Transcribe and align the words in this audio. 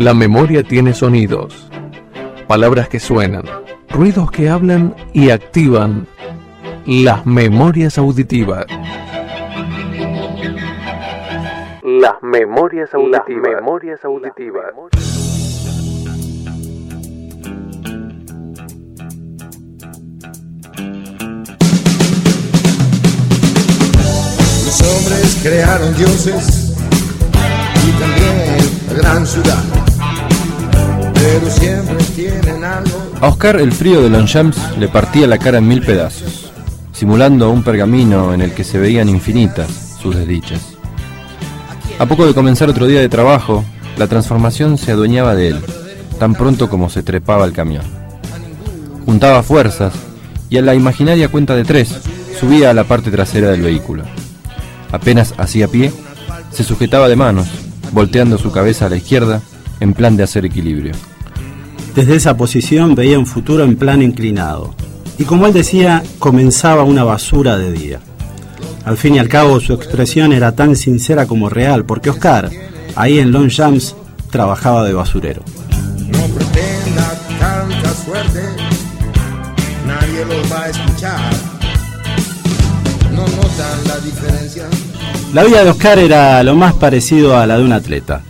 La 0.00 0.14
memoria 0.14 0.62
tiene 0.62 0.94
sonidos, 0.94 1.70
palabras 2.48 2.88
que 2.88 2.98
suenan, 2.98 3.44
ruidos 3.90 4.30
que 4.30 4.48
hablan 4.48 4.94
y 5.12 5.28
activan 5.28 6.06
las 6.86 7.26
memorias 7.26 7.98
auditivas. 7.98 8.64
Las 11.82 12.22
memorias 12.22 12.94
auditivas. 12.94 13.60
memorias 13.60 14.02
auditivas. 14.02 14.72
Los 24.64 24.82
hombres 24.82 25.40
crearon 25.42 25.94
dioses 25.94 26.59
A 33.20 33.28
Oscar 33.28 33.60
el 33.60 33.72
frío 33.72 34.02
de 34.02 34.08
Longchamps 34.08 34.78
le 34.78 34.88
partía 34.88 35.26
la 35.26 35.38
cara 35.38 35.58
en 35.58 35.68
mil 35.68 35.82
pedazos, 35.82 36.50
simulando 36.92 37.50
un 37.50 37.62
pergamino 37.62 38.32
en 38.32 38.40
el 38.40 38.52
que 38.52 38.64
se 38.64 38.78
veían 38.78 39.08
infinitas 39.08 39.98
sus 40.00 40.16
desdichas. 40.16 40.60
A 41.98 42.06
poco 42.06 42.26
de 42.26 42.32
comenzar 42.32 42.70
otro 42.70 42.86
día 42.86 43.00
de 43.00 43.08
trabajo, 43.08 43.64
la 43.98 44.06
transformación 44.06 44.78
se 44.78 44.92
adueñaba 44.92 45.34
de 45.34 45.48
él, 45.48 45.60
tan 46.18 46.34
pronto 46.34 46.70
como 46.70 46.88
se 46.88 47.02
trepaba 47.02 47.44
al 47.44 47.52
camión. 47.52 47.84
Juntaba 49.04 49.42
fuerzas 49.42 49.92
y 50.48 50.56
a 50.56 50.62
la 50.62 50.74
imaginaria 50.74 51.28
cuenta 51.28 51.54
de 51.54 51.64
tres 51.64 51.94
subía 52.38 52.70
a 52.70 52.74
la 52.74 52.84
parte 52.84 53.10
trasera 53.10 53.50
del 53.50 53.60
vehículo. 53.60 54.04
Apenas 54.92 55.34
hacía 55.36 55.68
pie, 55.68 55.92
se 56.52 56.64
sujetaba 56.64 57.08
de 57.08 57.16
manos, 57.16 57.48
volteando 57.92 58.38
su 58.38 58.52
cabeza 58.52 58.86
a 58.86 58.90
la 58.90 58.96
izquierda 58.96 59.42
en 59.80 59.94
plan 59.94 60.16
de 60.16 60.22
hacer 60.22 60.44
equilibrio. 60.44 60.92
Desde 61.94 62.16
esa 62.16 62.36
posición 62.36 62.94
veía 62.94 63.18
un 63.18 63.26
futuro 63.26 63.64
en 63.64 63.76
plan 63.76 64.02
inclinado. 64.02 64.74
Y 65.18 65.24
como 65.24 65.46
él 65.46 65.52
decía, 65.52 66.02
comenzaba 66.18 66.84
una 66.84 67.04
basura 67.04 67.58
de 67.58 67.72
día. 67.72 68.00
Al 68.84 68.96
fin 68.96 69.16
y 69.16 69.18
al 69.18 69.28
cabo 69.28 69.60
su 69.60 69.74
expresión 69.74 70.32
era 70.32 70.52
tan 70.52 70.76
sincera 70.76 71.26
como 71.26 71.50
real, 71.50 71.84
porque 71.84 72.10
Oscar, 72.10 72.50
ahí 72.96 73.18
en 73.18 73.30
Longchamps, 73.32 73.96
trabajaba 74.30 74.84
de 74.84 74.94
basurero. 74.94 75.42
No 76.08 76.24
pretenda 76.34 77.14
tanta 77.38 77.92
suerte, 77.92 78.40
nadie 79.86 80.24
lo 80.24 80.48
va 80.48 80.62
a 80.62 80.70
escuchar. 80.70 81.30
No 83.12 83.22
notan 83.22 83.84
la 83.86 83.98
diferencia. 83.98 84.64
La 85.32 85.44
vida 85.44 85.62
de 85.62 85.70
Oscar 85.70 85.98
era 85.98 86.42
lo 86.42 86.56
más 86.56 86.74
parecido 86.74 87.38
a 87.38 87.46
la 87.46 87.56
de 87.56 87.64
un 87.64 87.72
atleta. 87.72 88.22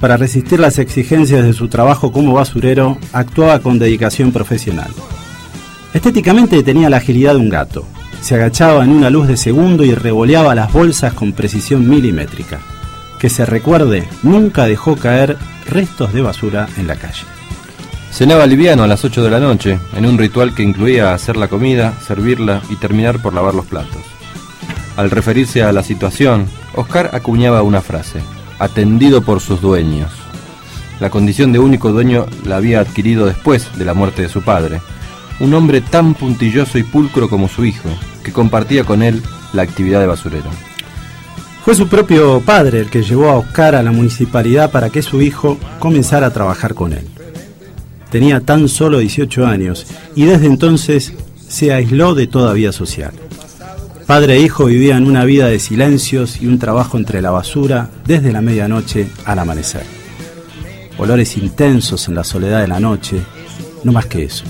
Para 0.00 0.18
resistir 0.18 0.60
las 0.60 0.78
exigencias 0.78 1.44
de 1.44 1.54
su 1.54 1.68
trabajo 1.68 2.12
como 2.12 2.34
basurero, 2.34 2.98
actuaba 3.12 3.60
con 3.60 3.78
dedicación 3.78 4.32
profesional. 4.32 4.90
Estéticamente 5.94 6.62
tenía 6.62 6.90
la 6.90 6.98
agilidad 6.98 7.32
de 7.32 7.40
un 7.40 7.48
gato. 7.48 7.86
Se 8.20 8.34
agachaba 8.34 8.84
en 8.84 8.90
una 8.90 9.08
luz 9.08 9.28
de 9.28 9.38
segundo 9.38 9.82
y 9.84 9.94
revoleaba 9.94 10.54
las 10.54 10.72
bolsas 10.72 11.14
con 11.14 11.32
precisión 11.32 11.88
milimétrica. 11.88 12.60
Que 13.18 13.30
se 13.30 13.46
recuerde, 13.46 14.06
nunca 14.22 14.66
dejó 14.66 14.96
caer 14.96 15.38
restos 15.66 16.12
de 16.12 16.20
basura 16.20 16.68
en 16.76 16.86
la 16.86 16.96
calle. 16.96 17.24
Cenaba 18.10 18.46
liviano 18.46 18.82
a 18.82 18.86
las 18.86 19.04
8 19.04 19.24
de 19.24 19.30
la 19.30 19.40
noche, 19.40 19.78
en 19.96 20.04
un 20.04 20.18
ritual 20.18 20.54
que 20.54 20.62
incluía 20.62 21.14
hacer 21.14 21.36
la 21.36 21.48
comida, 21.48 21.94
servirla 22.06 22.60
y 22.68 22.76
terminar 22.76 23.20
por 23.20 23.32
lavar 23.32 23.54
los 23.54 23.64
platos. 23.64 24.15
Al 24.96 25.10
referirse 25.10 25.62
a 25.62 25.72
la 25.72 25.82
situación, 25.82 26.46
Oscar 26.74 27.10
acuñaba 27.12 27.62
una 27.62 27.82
frase, 27.82 28.20
atendido 28.58 29.22
por 29.22 29.40
sus 29.40 29.60
dueños. 29.60 30.10
La 31.00 31.10
condición 31.10 31.52
de 31.52 31.58
único 31.58 31.92
dueño 31.92 32.26
la 32.44 32.56
había 32.56 32.80
adquirido 32.80 33.26
después 33.26 33.68
de 33.76 33.84
la 33.84 33.92
muerte 33.92 34.22
de 34.22 34.30
su 34.30 34.42
padre, 34.42 34.80
un 35.38 35.52
hombre 35.52 35.82
tan 35.82 36.14
puntilloso 36.14 36.78
y 36.78 36.82
pulcro 36.82 37.28
como 37.28 37.48
su 37.48 37.66
hijo, 37.66 37.90
que 38.24 38.32
compartía 38.32 38.84
con 38.84 39.02
él 39.02 39.22
la 39.52 39.62
actividad 39.62 40.00
de 40.00 40.06
basurero. 40.06 40.48
Fue 41.62 41.74
su 41.74 41.88
propio 41.88 42.40
padre 42.40 42.80
el 42.80 42.88
que 42.88 43.02
llevó 43.02 43.28
a 43.28 43.36
Oscar 43.36 43.74
a 43.74 43.82
la 43.82 43.90
municipalidad 43.90 44.70
para 44.70 44.88
que 44.88 45.02
su 45.02 45.20
hijo 45.20 45.58
comenzara 45.78 46.28
a 46.28 46.32
trabajar 46.32 46.74
con 46.74 46.94
él. 46.94 47.06
Tenía 48.10 48.40
tan 48.40 48.68
solo 48.68 48.98
18 48.98 49.46
años 49.46 49.86
y 50.14 50.24
desde 50.24 50.46
entonces 50.46 51.12
se 51.48 51.74
aisló 51.74 52.14
de 52.14 52.28
toda 52.28 52.54
vida 52.54 52.72
social. 52.72 53.12
Padre 54.06 54.34
e 54.34 54.38
hijo 54.38 54.66
vivían 54.66 55.04
una 55.04 55.24
vida 55.24 55.48
de 55.48 55.58
silencios 55.58 56.40
y 56.40 56.46
un 56.46 56.60
trabajo 56.60 56.96
entre 56.96 57.20
la 57.20 57.32
basura 57.32 57.90
desde 58.04 58.30
la 58.30 58.40
medianoche 58.40 59.08
al 59.24 59.40
amanecer. 59.40 59.82
Olores 60.96 61.36
intensos 61.36 62.06
en 62.06 62.14
la 62.14 62.22
soledad 62.22 62.60
de 62.60 62.68
la 62.68 62.78
noche, 62.78 63.20
no 63.82 63.90
más 63.90 64.06
que 64.06 64.22
eso. 64.22 64.44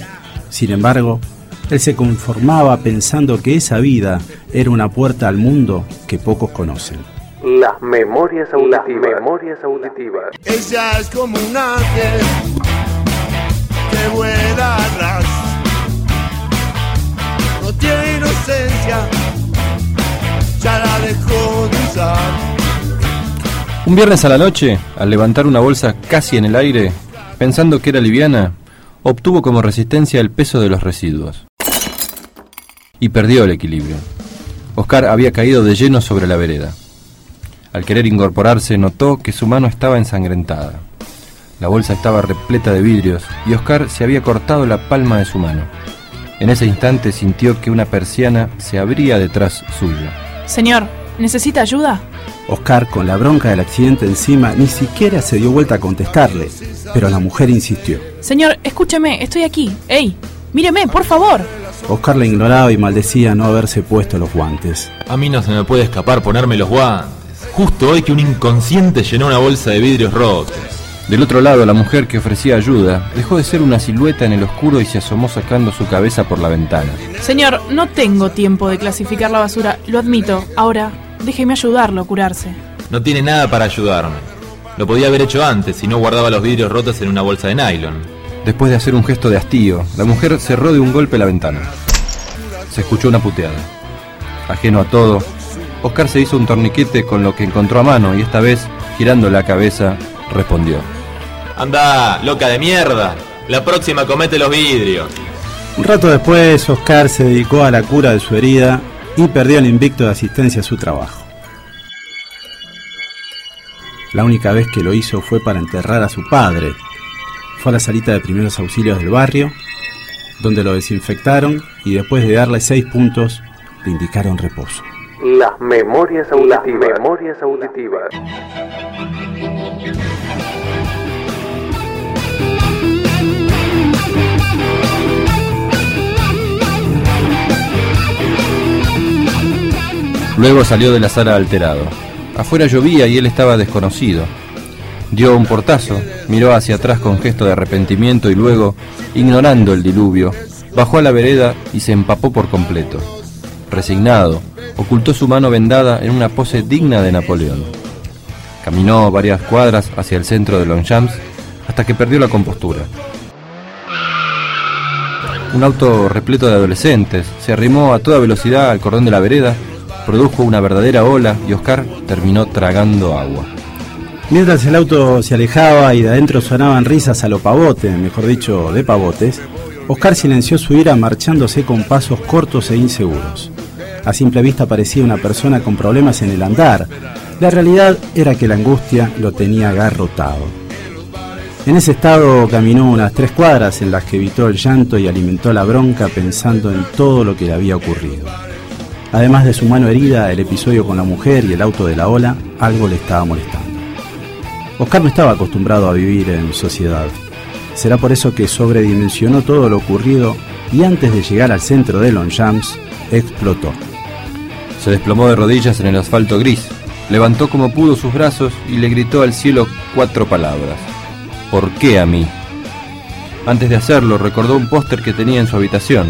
Sin 0.50 0.72
embargo, 0.72 1.20
él 1.70 1.80
se 1.80 1.96
conformaba 1.96 2.76
pensando 2.76 3.40
que 3.42 3.56
esa 3.56 3.78
vida 3.78 4.20
era 4.52 4.68
una 4.68 4.90
puerta 4.90 5.26
al 5.26 5.38
mundo 5.38 5.86
que 6.06 6.18
pocos 6.18 6.50
conocen. 6.50 6.98
Las 7.42 7.80
memorias 7.80 8.52
auditivas. 8.52 9.20
memorias 9.20 9.58
auditivas. 9.64 10.24
Ella 10.44 11.00
es 11.00 11.08
como 11.08 11.38
un 11.38 11.56
ángel 11.56 12.20
que 13.90 14.08
vuela 14.14 14.76
a 14.76 14.98
ras. 14.98 15.24
No 17.62 17.72
tiene 17.72 18.18
inocencia, 18.18 19.08
Un 23.86 23.94
viernes 23.94 24.24
a 24.24 24.28
la 24.28 24.36
noche, 24.36 24.80
al 24.98 25.10
levantar 25.10 25.46
una 25.46 25.60
bolsa 25.60 25.94
casi 26.08 26.36
en 26.36 26.44
el 26.44 26.56
aire, 26.56 26.90
pensando 27.38 27.80
que 27.80 27.90
era 27.90 28.00
liviana, 28.00 28.52
obtuvo 29.04 29.42
como 29.42 29.62
resistencia 29.62 30.20
el 30.20 30.32
peso 30.32 30.60
de 30.60 30.68
los 30.68 30.82
residuos. 30.82 31.46
Y 32.98 33.10
perdió 33.10 33.44
el 33.44 33.52
equilibrio. 33.52 33.94
Oscar 34.74 35.04
había 35.04 35.30
caído 35.30 35.62
de 35.62 35.76
lleno 35.76 36.00
sobre 36.00 36.26
la 36.26 36.34
vereda. 36.34 36.74
Al 37.72 37.84
querer 37.84 38.06
incorporarse 38.06 38.76
notó 38.76 39.18
que 39.18 39.30
su 39.30 39.46
mano 39.46 39.68
estaba 39.68 39.98
ensangrentada. 39.98 40.80
La 41.60 41.68
bolsa 41.68 41.92
estaba 41.92 42.22
repleta 42.22 42.72
de 42.72 42.82
vidrios 42.82 43.22
y 43.46 43.54
Oscar 43.54 43.88
se 43.88 44.02
había 44.02 44.22
cortado 44.22 44.66
la 44.66 44.88
palma 44.88 45.18
de 45.18 45.26
su 45.26 45.38
mano. 45.38 45.62
En 46.40 46.50
ese 46.50 46.66
instante 46.66 47.12
sintió 47.12 47.60
que 47.60 47.70
una 47.70 47.84
persiana 47.84 48.50
se 48.58 48.80
abría 48.80 49.18
detrás 49.18 49.64
suyo. 49.78 50.25
Señor, 50.46 50.86
¿necesita 51.18 51.60
ayuda? 51.60 52.00
Oscar, 52.48 52.88
con 52.88 53.06
la 53.06 53.16
bronca 53.16 53.50
del 53.50 53.60
accidente 53.60 54.06
encima, 54.06 54.54
ni 54.54 54.68
siquiera 54.68 55.20
se 55.20 55.36
dio 55.36 55.50
vuelta 55.50 55.74
a 55.74 55.80
contestarle, 55.80 56.48
pero 56.94 57.08
la 57.08 57.18
mujer 57.18 57.50
insistió. 57.50 57.98
Señor, 58.20 58.58
escúcheme, 58.62 59.22
estoy 59.22 59.42
aquí. 59.42 59.76
¡Ey! 59.88 60.16
Míreme, 60.52 60.86
por 60.86 61.04
favor. 61.04 61.42
Oscar 61.88 62.16
la 62.16 62.24
ignoraba 62.24 62.72
y 62.72 62.78
maldecía 62.78 63.34
no 63.34 63.44
haberse 63.44 63.82
puesto 63.82 64.16
los 64.18 64.32
guantes. 64.32 64.90
A 65.08 65.16
mí 65.16 65.28
no 65.28 65.42
se 65.42 65.50
me 65.50 65.64
puede 65.64 65.82
escapar 65.82 66.22
ponerme 66.22 66.56
los 66.56 66.68
guantes. 66.68 67.10
Justo 67.52 67.90
hoy 67.90 68.02
que 68.02 68.12
un 68.12 68.20
inconsciente 68.20 69.02
llenó 69.02 69.26
una 69.26 69.38
bolsa 69.38 69.70
de 69.70 69.80
vidrios 69.80 70.14
rotos. 70.14 70.56
Del 71.08 71.22
otro 71.22 71.40
lado, 71.40 71.64
la 71.64 71.72
mujer 71.72 72.08
que 72.08 72.18
ofrecía 72.18 72.56
ayuda 72.56 73.12
dejó 73.14 73.36
de 73.36 73.44
ser 73.44 73.62
una 73.62 73.78
silueta 73.78 74.24
en 74.24 74.32
el 74.32 74.42
oscuro 74.42 74.80
y 74.80 74.86
se 74.86 74.98
asomó 74.98 75.28
sacando 75.28 75.70
su 75.70 75.86
cabeza 75.86 76.24
por 76.24 76.40
la 76.40 76.48
ventana. 76.48 76.90
Señor, 77.20 77.60
no 77.70 77.88
tengo 77.88 78.30
tiempo 78.30 78.68
de 78.68 78.78
clasificar 78.78 79.30
la 79.30 79.38
basura, 79.38 79.78
lo 79.86 80.00
admito. 80.00 80.44
Ahora, 80.56 80.90
déjeme 81.24 81.52
ayudarlo 81.52 82.00
a 82.00 82.04
curarse. 82.04 82.48
No 82.90 83.00
tiene 83.02 83.22
nada 83.22 83.48
para 83.48 83.66
ayudarme. 83.66 84.16
Lo 84.76 84.86
podía 84.86 85.06
haber 85.06 85.22
hecho 85.22 85.44
antes 85.44 85.76
si 85.76 85.86
no 85.86 85.98
guardaba 85.98 86.28
los 86.28 86.42
vidrios 86.42 86.72
rotos 86.72 87.00
en 87.00 87.08
una 87.08 87.22
bolsa 87.22 87.48
de 87.48 87.54
nylon. 87.54 87.94
Después 88.44 88.70
de 88.70 88.76
hacer 88.76 88.94
un 88.96 89.04
gesto 89.04 89.30
de 89.30 89.36
hastío, 89.36 89.84
la 89.96 90.04
mujer 90.04 90.40
cerró 90.40 90.72
de 90.72 90.80
un 90.80 90.92
golpe 90.92 91.18
la 91.18 91.24
ventana. 91.24 91.60
Se 92.70 92.80
escuchó 92.80 93.08
una 93.08 93.20
puteada. 93.20 93.54
Ajeno 94.48 94.80
a 94.80 94.84
todo, 94.84 95.20
Oscar 95.82 96.08
se 96.08 96.20
hizo 96.20 96.36
un 96.36 96.46
torniquete 96.46 97.04
con 97.04 97.22
lo 97.22 97.34
que 97.36 97.44
encontró 97.44 97.78
a 97.78 97.84
mano 97.84 98.16
y 98.16 98.22
esta 98.22 98.40
vez, 98.40 98.66
girando 98.98 99.30
la 99.30 99.44
cabeza, 99.44 99.96
respondió. 100.32 100.95
Anda, 101.56 102.22
loca 102.22 102.48
de 102.48 102.58
mierda. 102.58 103.14
La 103.48 103.64
próxima 103.64 104.06
comete 104.06 104.38
los 104.38 104.50
vidrios. 104.50 105.08
Un 105.78 105.84
rato 105.84 106.08
después, 106.08 106.68
Oscar 106.68 107.08
se 107.08 107.24
dedicó 107.24 107.64
a 107.64 107.70
la 107.70 107.82
cura 107.82 108.12
de 108.12 108.20
su 108.20 108.36
herida 108.36 108.80
y 109.16 109.26
perdió 109.28 109.58
el 109.58 109.66
invicto 109.66 110.04
de 110.04 110.10
asistencia 110.10 110.60
a 110.60 110.64
su 110.64 110.76
trabajo. 110.76 111.24
La 114.12 114.24
única 114.24 114.52
vez 114.52 114.66
que 114.72 114.82
lo 114.82 114.92
hizo 114.92 115.22
fue 115.22 115.40
para 115.40 115.58
enterrar 115.58 116.02
a 116.02 116.10
su 116.10 116.22
padre. 116.28 116.72
Fue 117.58 117.70
a 117.70 117.74
la 117.74 117.80
salita 117.80 118.12
de 118.12 118.20
primeros 118.20 118.58
auxilios 118.58 118.98
del 118.98 119.08
barrio, 119.08 119.50
donde 120.40 120.62
lo 120.62 120.74
desinfectaron 120.74 121.62
y 121.84 121.94
después 121.94 122.26
de 122.26 122.34
darle 122.34 122.60
seis 122.60 122.84
puntos, 122.84 123.42
le 123.84 123.92
indicaron 123.92 124.36
reposo. 124.36 124.82
Las 125.22 125.58
memorias 125.60 126.30
auditivas. 126.30 126.98
memorias 126.98 127.42
auditivas. 127.42 128.08
Luego 140.36 140.64
salió 140.64 140.92
de 140.92 141.00
la 141.00 141.08
sala 141.08 141.34
alterado. 141.36 141.82
Afuera 142.36 142.66
llovía 142.66 143.06
y 143.06 143.16
él 143.16 143.26
estaba 143.26 143.56
desconocido. 143.56 144.24
Dio 145.10 145.36
un 145.36 145.46
portazo, 145.46 146.00
miró 146.28 146.54
hacia 146.54 146.74
atrás 146.74 146.98
con 146.98 147.18
gesto 147.20 147.44
de 147.44 147.52
arrepentimiento 147.52 148.30
y 148.30 148.34
luego, 148.34 148.74
ignorando 149.14 149.72
el 149.72 149.82
diluvio, 149.82 150.32
bajó 150.74 150.98
a 150.98 151.02
la 151.02 151.12
vereda 151.12 151.54
y 151.72 151.80
se 151.80 151.92
empapó 151.92 152.32
por 152.32 152.48
completo. 152.48 152.98
Resignado, 153.70 154.42
ocultó 154.76 155.14
su 155.14 155.26
mano 155.26 155.48
vendada 155.48 156.00
en 156.02 156.10
una 156.10 156.28
pose 156.28 156.62
digna 156.62 157.00
de 157.02 157.12
Napoleón. 157.12 157.64
Caminó 158.64 159.10
varias 159.10 159.40
cuadras 159.42 159.90
hacia 159.96 160.18
el 160.18 160.24
centro 160.24 160.58
de 160.58 160.66
Longchamps 160.66 161.14
hasta 161.66 161.84
que 161.84 161.94
perdió 161.94 162.18
la 162.18 162.28
compostura. 162.28 162.80
Un 165.54 165.64
auto 165.64 166.08
repleto 166.08 166.46
de 166.46 166.54
adolescentes 166.54 167.26
se 167.40 167.52
arrimó 167.52 167.94
a 167.94 168.00
toda 168.00 168.18
velocidad 168.18 168.70
al 168.70 168.80
cordón 168.80 169.04
de 169.04 169.10
la 169.10 169.20
vereda, 169.20 169.54
produjo 170.06 170.44
una 170.44 170.60
verdadera 170.60 171.04
ola 171.04 171.36
y 171.48 171.52
Oscar 171.52 171.84
terminó 172.06 172.46
tragando 172.46 173.18
agua. 173.18 173.44
Mientras 174.30 174.64
el 174.64 174.74
auto 174.74 175.22
se 175.22 175.34
alejaba 175.34 175.94
y 175.94 176.02
de 176.02 176.08
adentro 176.08 176.40
sonaban 176.40 176.84
risas 176.84 177.22
a 177.24 177.28
lo 177.28 177.38
pavote, 177.38 177.90
mejor 177.90 178.26
dicho, 178.26 178.72
de 178.72 178.84
pavotes, 178.84 179.40
Oscar 179.88 180.16
silenció 180.16 180.58
su 180.58 180.74
ira 180.74 180.96
marchándose 180.96 181.64
con 181.64 181.84
pasos 181.84 182.20
cortos 182.20 182.70
e 182.70 182.76
inseguros. 182.76 183.52
A 184.04 184.12
simple 184.12 184.42
vista 184.42 184.66
parecía 184.66 185.04
una 185.04 185.16
persona 185.16 185.60
con 185.60 185.76
problemas 185.76 186.22
en 186.22 186.30
el 186.30 186.42
andar. 186.42 186.86
La 187.40 187.50
realidad 187.50 187.98
era 188.14 188.34
que 188.34 188.48
la 188.48 188.54
angustia 188.54 189.12
lo 189.18 189.32
tenía 189.32 189.70
agarrotado. 189.70 190.44
En 191.66 191.76
ese 191.76 191.92
estado 191.92 192.48
caminó 192.48 192.90
unas 192.90 193.12
tres 193.12 193.32
cuadras 193.32 193.82
en 193.82 193.90
las 193.90 194.04
que 194.04 194.16
evitó 194.16 194.48
el 194.48 194.56
llanto 194.56 194.98
y 194.98 195.08
alimentó 195.08 195.52
la 195.52 195.64
bronca 195.64 196.08
pensando 196.08 196.70
en 196.70 196.84
todo 196.96 197.24
lo 197.24 197.36
que 197.36 197.46
le 197.46 197.54
había 197.54 197.76
ocurrido. 197.76 198.24
Además 199.12 199.44
de 199.44 199.54
su 199.54 199.66
mano 199.66 199.88
herida, 199.88 200.32
el 200.32 200.40
episodio 200.40 200.84
con 200.84 200.96
la 200.96 201.04
mujer 201.04 201.44
y 201.44 201.52
el 201.52 201.62
auto 201.62 201.86
de 201.86 201.96
la 201.96 202.08
ola, 202.08 202.36
algo 202.58 202.88
le 202.88 202.96
estaba 202.96 203.24
molestando. 203.24 203.66
Oscar 204.78 205.02
no 205.02 205.08
estaba 205.08 205.32
acostumbrado 205.32 205.88
a 205.88 205.92
vivir 205.92 206.28
en 206.28 206.52
sociedad. 206.52 207.06
Será 207.74 207.96
por 207.96 208.12
eso 208.12 208.34
que 208.34 208.48
sobredimensionó 208.48 209.42
todo 209.42 209.68
lo 209.68 209.78
ocurrido 209.78 210.36
y 210.72 210.82
antes 210.82 211.12
de 211.12 211.22
llegar 211.22 211.52
al 211.52 211.60
centro 211.60 212.00
de 212.00 212.12
Longchamps, 212.12 212.78
explotó. 213.12 213.72
Se 214.82 214.90
desplomó 214.90 215.28
de 215.28 215.36
rodillas 215.36 215.80
en 215.80 215.86
el 215.86 215.96
asfalto 215.96 216.38
gris, 216.38 216.66
levantó 217.08 217.48
como 217.48 217.72
pudo 217.72 217.96
sus 217.96 218.12
brazos 218.12 218.52
y 218.68 218.76
le 218.76 218.88
gritó 218.88 219.22
al 219.22 219.32
cielo 219.32 219.66
cuatro 219.94 220.26
palabras. 220.26 220.78
¿Por 221.50 221.70
qué 221.72 222.00
a 222.00 222.06
mí? 222.06 222.26
Antes 223.46 223.70
de 223.70 223.76
hacerlo, 223.76 224.18
recordó 224.18 224.56
un 224.56 224.68
póster 224.68 225.02
que 225.02 225.12
tenía 225.12 225.40
en 225.40 225.46
su 225.46 225.56
habitación, 225.56 226.08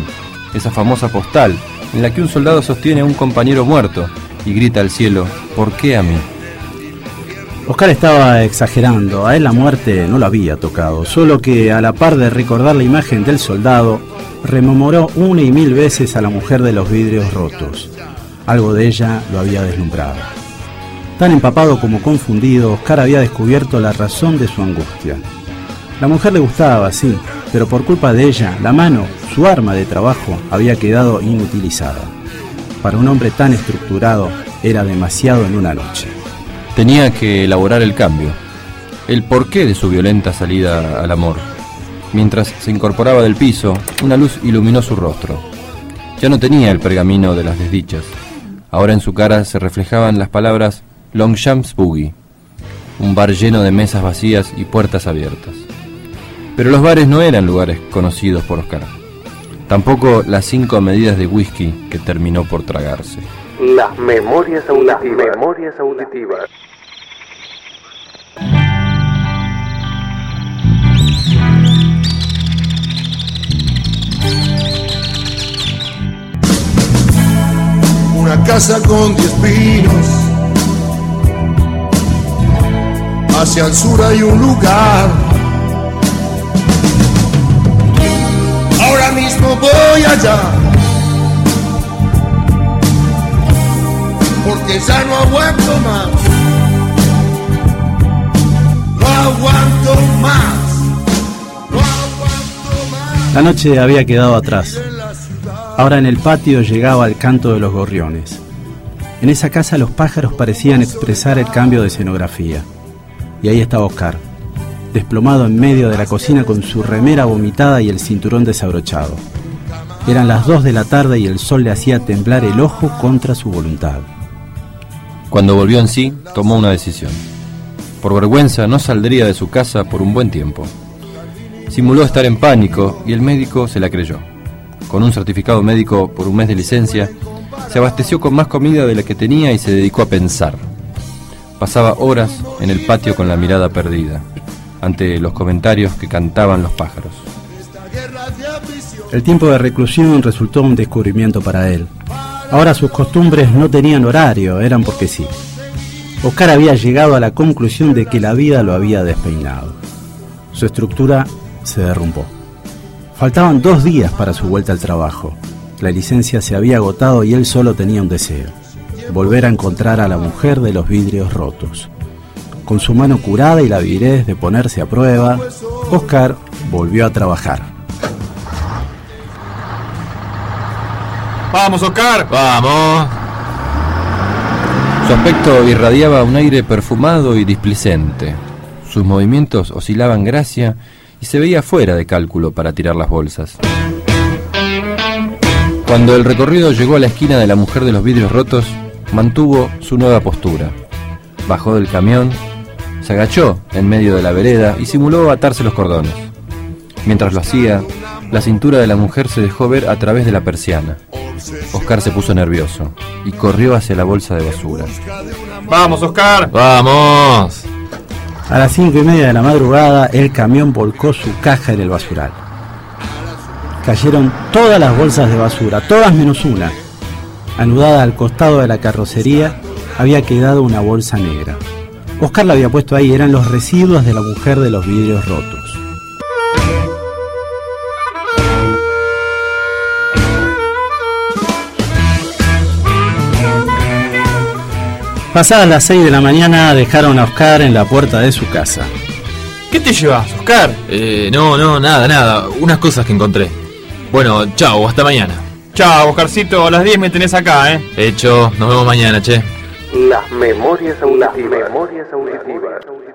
esa 0.55 0.71
famosa 0.71 1.09
postal 1.09 1.57
en 1.95 2.03
la 2.03 2.13
que 2.13 2.23
un 2.23 2.29
soldado 2.29 2.63
sostiene 2.63 3.01
a 3.01 3.05
un 3.05 3.15
compañero 3.15 3.65
muerto 3.65 4.09
y 4.45 4.53
grita 4.53 4.81
al 4.81 4.91
cielo, 4.91 5.27
¿por 5.55 5.73
qué 5.73 5.97
a 5.97 6.03
mí? 6.03 6.17
Oscar 7.69 7.91
estaba 7.91 8.45
exagerando, 8.45 9.27
a 9.27 9.35
él 9.35 9.43
la 9.43 9.53
muerte 9.53 10.07
no 10.09 10.19
lo 10.19 10.27
había 10.27 10.57
tocado, 10.57 11.05
solo 11.05 11.41
que 11.41 11.73
a 11.73 11.81
la 11.81 11.93
par 11.93 12.17
de 12.17 12.31
recordar 12.31 12.77
la 12.77 12.85
imagen 12.85 13.25
del 13.25 13.41
soldado, 13.41 14.01
rememoró 14.45 15.09
una 15.17 15.43
y 15.43 15.51
mil 15.51 15.75
veces 15.75 16.15
a 16.15 16.23
la 16.23 16.29
mujer 16.29 16.63
de 16.63 16.73
los 16.73 16.89
vidrios 16.89 17.35
rotos. 17.35 17.91
Algo 18.47 18.73
de 18.73 18.87
ella 18.87 19.21
lo 19.33 19.41
había 19.41 19.63
deslumbrado. 19.63 20.15
Tan 21.19 21.33
empapado 21.33 21.81
como 21.81 22.01
confundido, 22.01 22.75
Oscar 22.75 23.01
había 23.01 23.21
descubierto 23.21 23.81
la 23.81 23.93
razón 23.93 24.39
de 24.39 24.47
su 24.47 24.63
angustia. 24.63 25.17
La 26.01 26.07
mujer 26.07 26.35
le 26.35 26.39
gustaba, 26.39 26.93
sí, 26.93 27.17
pero 27.57 27.67
por 27.67 27.87
culpa 27.87 28.13
de 28.13 28.25
ella, 28.25 28.55
la 28.63 28.71
mano, 28.71 29.07
su 29.35 29.47
arma 29.47 29.73
de 29.73 29.87
trabajo, 29.87 30.37
había 30.51 30.77
quedado 30.77 31.23
inutilizada. 31.23 32.03
Para 32.83 32.99
un 32.99 33.09
hombre 33.09 33.31
tan 33.31 33.55
estructurado, 33.55 34.29
era 34.63 34.85
demasiado 34.85 35.47
en 35.47 35.57
una 35.57 35.73
noche. 35.73 36.07
Tenía 36.75 37.11
que 37.15 37.45
elaborar 37.45 37.81
el 37.81 37.95
cambio, 37.95 38.29
el 39.09 39.25
porqué 39.25 39.65
de 39.65 39.75
su 39.75 39.89
violenta 39.89 40.35
salida 40.35 41.01
al 41.01 41.11
amor. 41.11 41.37
Mientras 42.13 42.49
se 42.61 42.71
incorporaba 42.71 43.23
del 43.23 43.37
piso, 43.37 43.73
una 44.05 44.19
luz 44.19 44.39
iluminó 44.43 44.83
su 44.83 44.95
rostro. 44.95 45.41
Ya 46.21 46.29
no 46.29 46.39
tenía 46.39 46.71
el 46.71 46.79
pergamino 46.79 47.35
de 47.35 47.45
las 47.45 47.59
desdichas. 47.59 48.05
Ahora 48.71 48.93
en 48.93 49.01
su 49.01 49.15
cara 49.15 49.47
se 49.47 49.59
reflejaban 49.59 50.19
las 50.19 50.29
palabras 50.29 50.83
Longchamps 51.15 51.75
Boogie, 51.75 52.13
un 52.99 53.15
bar 53.15 53.33
lleno 53.33 53.63
de 53.63 53.73
mesas 53.73 54.03
vacías 54.03 54.53
y 54.59 54.67
puertas 54.67 55.07
abiertas. 55.07 55.66
Pero 56.57 56.71
los 56.71 56.81
bares 56.81 57.07
no 57.07 57.21
eran 57.21 57.45
lugares 57.45 57.79
conocidos 57.91 58.43
por 58.45 58.59
Oscar. 58.59 58.81
Tampoco 59.69 60.23
las 60.27 60.47
cinco 60.47 60.81
medidas 60.81 61.19
de 61.19 61.27
whisky 61.27 61.89
que 61.91 61.99
terminó 61.99 62.45
por 62.45 62.63
tragarse. 62.63 63.21
Las 63.61 63.99
memorias 63.99 64.67
auditivas. 64.69 65.19
Las 65.19 65.37
memorias 65.37 65.75
auditivas. 65.79 66.49
Una 78.17 78.43
casa 78.45 78.81
con 78.89 79.15
diez 79.15 79.33
pinos. 79.43 80.07
Hacia 83.39 83.67
el 83.67 83.75
sur 83.75 84.03
hay 84.03 84.23
un 84.23 84.41
lugar. 84.41 85.26
Mismo 89.17 89.57
voy 89.57 90.05
allá. 90.05 90.39
Porque 94.47 94.79
ya 94.79 95.05
no 95.05 95.17
aguanto 95.17 95.73
más. 95.81 96.09
No 99.01 99.07
aguanto 99.07 99.95
más. 100.21 100.55
No 101.71 101.79
aguanto 101.79 102.75
más. 102.93 103.35
La 103.35 103.43
noche 103.43 103.79
había 103.79 104.05
quedado 104.05 104.37
atrás. 104.37 104.79
Ahora 105.79 105.99
en 105.99 106.07
el 106.07 106.19
patio 106.19 106.61
llegaba 106.63 107.07
el 107.07 107.17
canto 107.17 107.53
de 107.53 107.61
los 107.61 107.73
gorriones. 107.73 108.41
En 109.23 109.31
esa 109.31 109.51
casa 109.51 109.79
los 109.79 109.91
pájaros 109.91 110.35
parecían 110.35 110.83
expresar 110.83 111.39
el 111.39 111.49
cambio 111.49 111.81
de 111.81 111.89
escenografía. 111.89 112.63
Y 113.43 113.49
ahí 113.49 113.61
estaba 113.61 113.87
Oscar, 113.87 114.17
desplomado 114.97 115.45
en 115.45 115.61
medio 115.61 115.91
de 115.91 115.99
la 115.99 116.07
cocina 116.07 116.45
con 116.45 116.63
su 116.63 116.83
remera 116.83 117.27
vomitada 117.27 117.83
y 117.83 117.91
el 117.91 118.01
cinturón 118.01 118.45
desabrochado. 118.45 119.15
Eran 120.09 120.27
las 120.27 120.47
dos 120.47 120.65
de 120.65 120.73
la 120.73 120.85
tarde 120.85 121.19
y 121.19 121.27
el 121.27 121.39
sol 121.39 121.65
le 121.65 121.71
hacía 121.71 121.99
temblar 122.01 122.45
el 122.45 122.59
ojo 122.61 122.91
contra 122.99 123.35
su 123.35 123.51
voluntad. 123.51 123.99
Cuando 125.29 125.55
volvió 125.55 125.81
en 125.81 125.89
sí, 125.89 126.15
tomó 126.35 126.57
una 126.57 126.71
decisión. 126.71 127.11
Por 128.01 128.15
vergüenza 128.15 128.67
no 128.67 128.79
saldría 128.79 129.27
de 129.27 129.35
su 129.35 129.51
casa 129.51 129.85
por 129.85 130.01
un 130.01 130.15
buen 130.15 130.31
tiempo. 130.31 130.65
Simuló 131.69 132.03
estar 132.03 132.25
en 132.25 132.39
pánico 132.39 133.03
y 133.07 133.13
el 133.13 133.21
médico 133.21 133.69
se 133.69 133.81
la 133.81 133.91
creyó. 133.91 134.19
Con 134.89 135.03
un 135.03 135.13
certificado 135.13 135.63
médico 135.63 136.11
por 136.11 136.27
un 136.27 136.37
mes 136.37 136.49
de 136.49 136.55
licencia, 136.55 137.11
se 137.71 137.79
abasteció 137.79 138.19
con 138.19 138.33
más 138.33 138.47
comida 138.47 138.87
de 138.87 138.95
la 138.95 139.03
que 139.03 139.15
tenía 139.15 139.53
y 139.53 139.59
se 139.59 139.73
dedicó 139.73 140.01
a 140.01 140.07
pensar. 140.07 140.55
Pasaba 141.59 141.95
horas 141.99 142.31
en 142.61 142.71
el 142.71 142.87
patio 142.87 143.15
con 143.15 143.29
la 143.29 143.37
mirada 143.37 143.69
perdida, 143.69 144.23
ante 144.81 145.19
los 145.19 145.33
comentarios 145.33 145.95
que 145.95 146.09
cantaban 146.09 146.63
los 146.63 146.73
pájaros. 146.73 147.13
El 149.13 149.23
tiempo 149.23 149.47
de 149.47 149.59
reclusión 149.59 150.23
resultó 150.23 150.63
un 150.63 150.75
descubrimiento 150.75 151.41
para 151.41 151.71
él. 151.71 151.87
Ahora 152.51 152.75
sus 152.75 152.91
costumbres 152.91 153.51
no 153.51 153.69
tenían 153.69 154.05
horario, 154.05 154.61
eran 154.61 154.85
porque 154.85 155.09
sí. 155.09 155.27
Oscar 156.23 156.51
había 156.51 156.75
llegado 156.75 157.15
a 157.15 157.21
la 157.21 157.33
conclusión 157.33 157.95
de 157.95 158.07
que 158.07 158.21
la 158.21 158.35
vida 158.35 158.63
lo 158.63 158.73
había 158.73 159.05
despeinado. 159.05 159.75
Su 160.53 160.67
estructura 160.67 161.27
se 161.63 161.83
derrumbó. 161.83 162.25
Faltaban 163.17 163.63
dos 163.63 163.85
días 163.85 164.13
para 164.13 164.33
su 164.33 164.47
vuelta 164.47 164.73
al 164.73 164.79
trabajo. 164.79 165.35
La 165.81 165.91
licencia 165.91 166.41
se 166.41 166.57
había 166.57 166.77
agotado 166.77 167.25
y 167.25 167.35
él 167.35 167.47
solo 167.47 167.75
tenía 167.75 168.03
un 168.03 168.09
deseo. 168.09 168.51
Volver 169.13 169.47
a 169.47 169.49
encontrar 169.49 170.01
a 170.01 170.09
la 170.09 170.19
mujer 170.19 170.61
de 170.61 170.73
los 170.73 170.89
vidrios 170.89 171.33
rotos. 171.33 171.91
Con 172.67 172.81
su 172.81 172.95
mano 172.95 173.19
curada 173.19 173.63
y 173.63 173.69
la 173.69 173.79
virez 173.79 174.27
de 174.27 174.35
ponerse 174.35 174.81
a 174.83 174.87
prueba, 174.87 175.39
Oscar 175.91 176.37
volvió 176.71 177.07
a 177.07 177.11
trabajar. 177.11 177.63
¡Vamos, 181.53 181.83
Oscar! 181.83 182.29
¡Vamos! 182.29 183.09
Su 185.07 185.15
aspecto 185.15 185.69
irradiaba 185.69 186.25
un 186.25 186.35
aire 186.35 186.65
perfumado 186.65 187.37
y 187.37 187.45
displicente. 187.45 188.35
Sus 188.91 189.05
movimientos 189.05 189.71
oscilaban 189.71 190.25
gracia 190.25 190.77
y 191.21 191.27
se 191.27 191.39
veía 191.39 191.63
fuera 191.63 191.95
de 191.95 192.05
cálculo 192.05 192.51
para 192.51 192.73
tirar 192.73 192.97
las 192.97 193.09
bolsas. 193.09 193.59
Cuando 195.87 196.17
el 196.17 196.25
recorrido 196.25 196.73
llegó 196.73 196.97
a 196.97 196.99
la 196.99 197.07
esquina 197.07 197.39
de 197.39 197.47
la 197.47 197.55
mujer 197.55 197.85
de 197.85 197.93
los 197.93 198.03
vidrios 198.03 198.33
rotos, 198.33 198.67
mantuvo 199.13 199.71
su 199.79 199.97
nueva 199.97 200.19
postura. 200.19 200.73
Bajó 201.47 201.77
del 201.77 201.87
camión, 201.87 202.31
se 203.07 203.13
agachó 203.13 203.61
en 203.73 203.89
medio 203.89 204.17
de 204.17 204.23
la 204.23 204.33
vereda 204.33 204.75
y 204.81 204.87
simuló 204.87 205.31
atarse 205.31 205.63
los 205.63 205.75
cordones. 205.75 206.13
Mientras 207.07 207.33
lo 207.33 207.39
hacía, 207.39 207.81
la 208.33 208.41
cintura 208.41 208.79
de 208.79 208.89
la 208.89 208.97
mujer 208.97 209.29
se 209.29 209.41
dejó 209.41 209.69
ver 209.69 209.89
a 209.89 209.97
través 209.97 210.27
de 210.27 210.33
la 210.33 210.41
persiana. 210.41 210.97
Oscar 211.73 212.03
se 212.03 212.11
puso 212.11 212.35
nervioso 212.35 212.93
y 213.25 213.31
corrió 213.31 213.77
hacia 213.77 213.95
la 213.95 214.03
bolsa 214.03 214.35
de 214.35 214.47
basura. 214.47 214.87
Vamos, 215.67 216.03
Oscar. 216.03 216.51
Vamos. 216.51 217.63
A 218.51 218.59
las 218.59 218.73
cinco 218.73 218.99
y 218.99 219.03
media 219.03 219.29
de 219.29 219.33
la 219.35 219.43
madrugada, 219.43 220.07
el 220.07 220.33
camión 220.33 220.73
volcó 220.73 221.13
su 221.13 221.31
caja 221.41 221.75
en 221.75 221.83
el 221.83 221.91
basural. 221.91 222.33
Cayeron 223.85 224.33
todas 224.53 224.81
las 224.81 224.99
bolsas 224.99 225.31
de 225.31 225.37
basura, 225.37 225.81
todas 225.87 226.13
menos 226.13 226.45
una. 226.45 226.73
Anudada 227.57 228.03
al 228.03 228.17
costado 228.17 228.59
de 228.59 228.67
la 228.67 228.79
carrocería, 228.79 229.61
había 229.97 230.23
quedado 230.23 230.65
una 230.65 230.81
bolsa 230.81 231.19
negra. 231.19 231.57
Oscar 232.21 232.47
la 232.47 232.55
había 232.55 232.71
puesto 232.71 232.97
ahí, 232.97 233.13
eran 233.13 233.31
los 233.31 233.51
residuos 233.51 234.05
de 234.05 234.15
la 234.15 234.23
mujer 234.23 234.59
de 234.59 234.71
los 234.71 234.87
vidrios 234.87 235.27
rotos. 235.27 235.79
Pasadas 245.35 245.69
las 245.69 245.85
6 245.85 246.05
de 246.05 246.11
la 246.11 246.23
mañana 246.23 246.75
dejaron 246.75 247.19
a 247.19 247.25
Oscar 247.25 247.61
en 247.61 247.75
la 247.75 247.85
puerta 247.85 248.21
de 248.21 248.33
su 248.33 248.49
casa. 248.49 248.87
¿Qué 249.71 249.81
te 249.81 249.93
llevas, 249.93 250.33
Oscar? 250.33 250.75
Eh, 250.89 251.29
no, 251.31 251.59
no, 251.59 251.79
nada, 251.79 252.09
nada. 252.09 252.49
Unas 252.61 252.79
cosas 252.79 253.05
que 253.05 253.13
encontré. 253.13 253.51
Bueno, 254.11 254.47
chao, 254.55 254.89
hasta 254.89 255.05
mañana. 255.05 255.35
Chao, 255.75 256.09
Oscarcito, 256.09 256.67
a 256.67 256.71
las 256.71 256.83
10 256.83 256.99
me 256.99 257.11
tenés 257.11 257.35
acá, 257.35 257.75
¿eh? 257.75 257.85
Hecho, 257.99 258.51
nos 258.59 258.71
vemos 258.71 258.87
mañana, 258.87 259.21
che. 259.21 259.56
Las 259.97 260.31
memorias 260.31 261.01
auditivas. 261.01 261.71
Auditivas. 262.13 263.06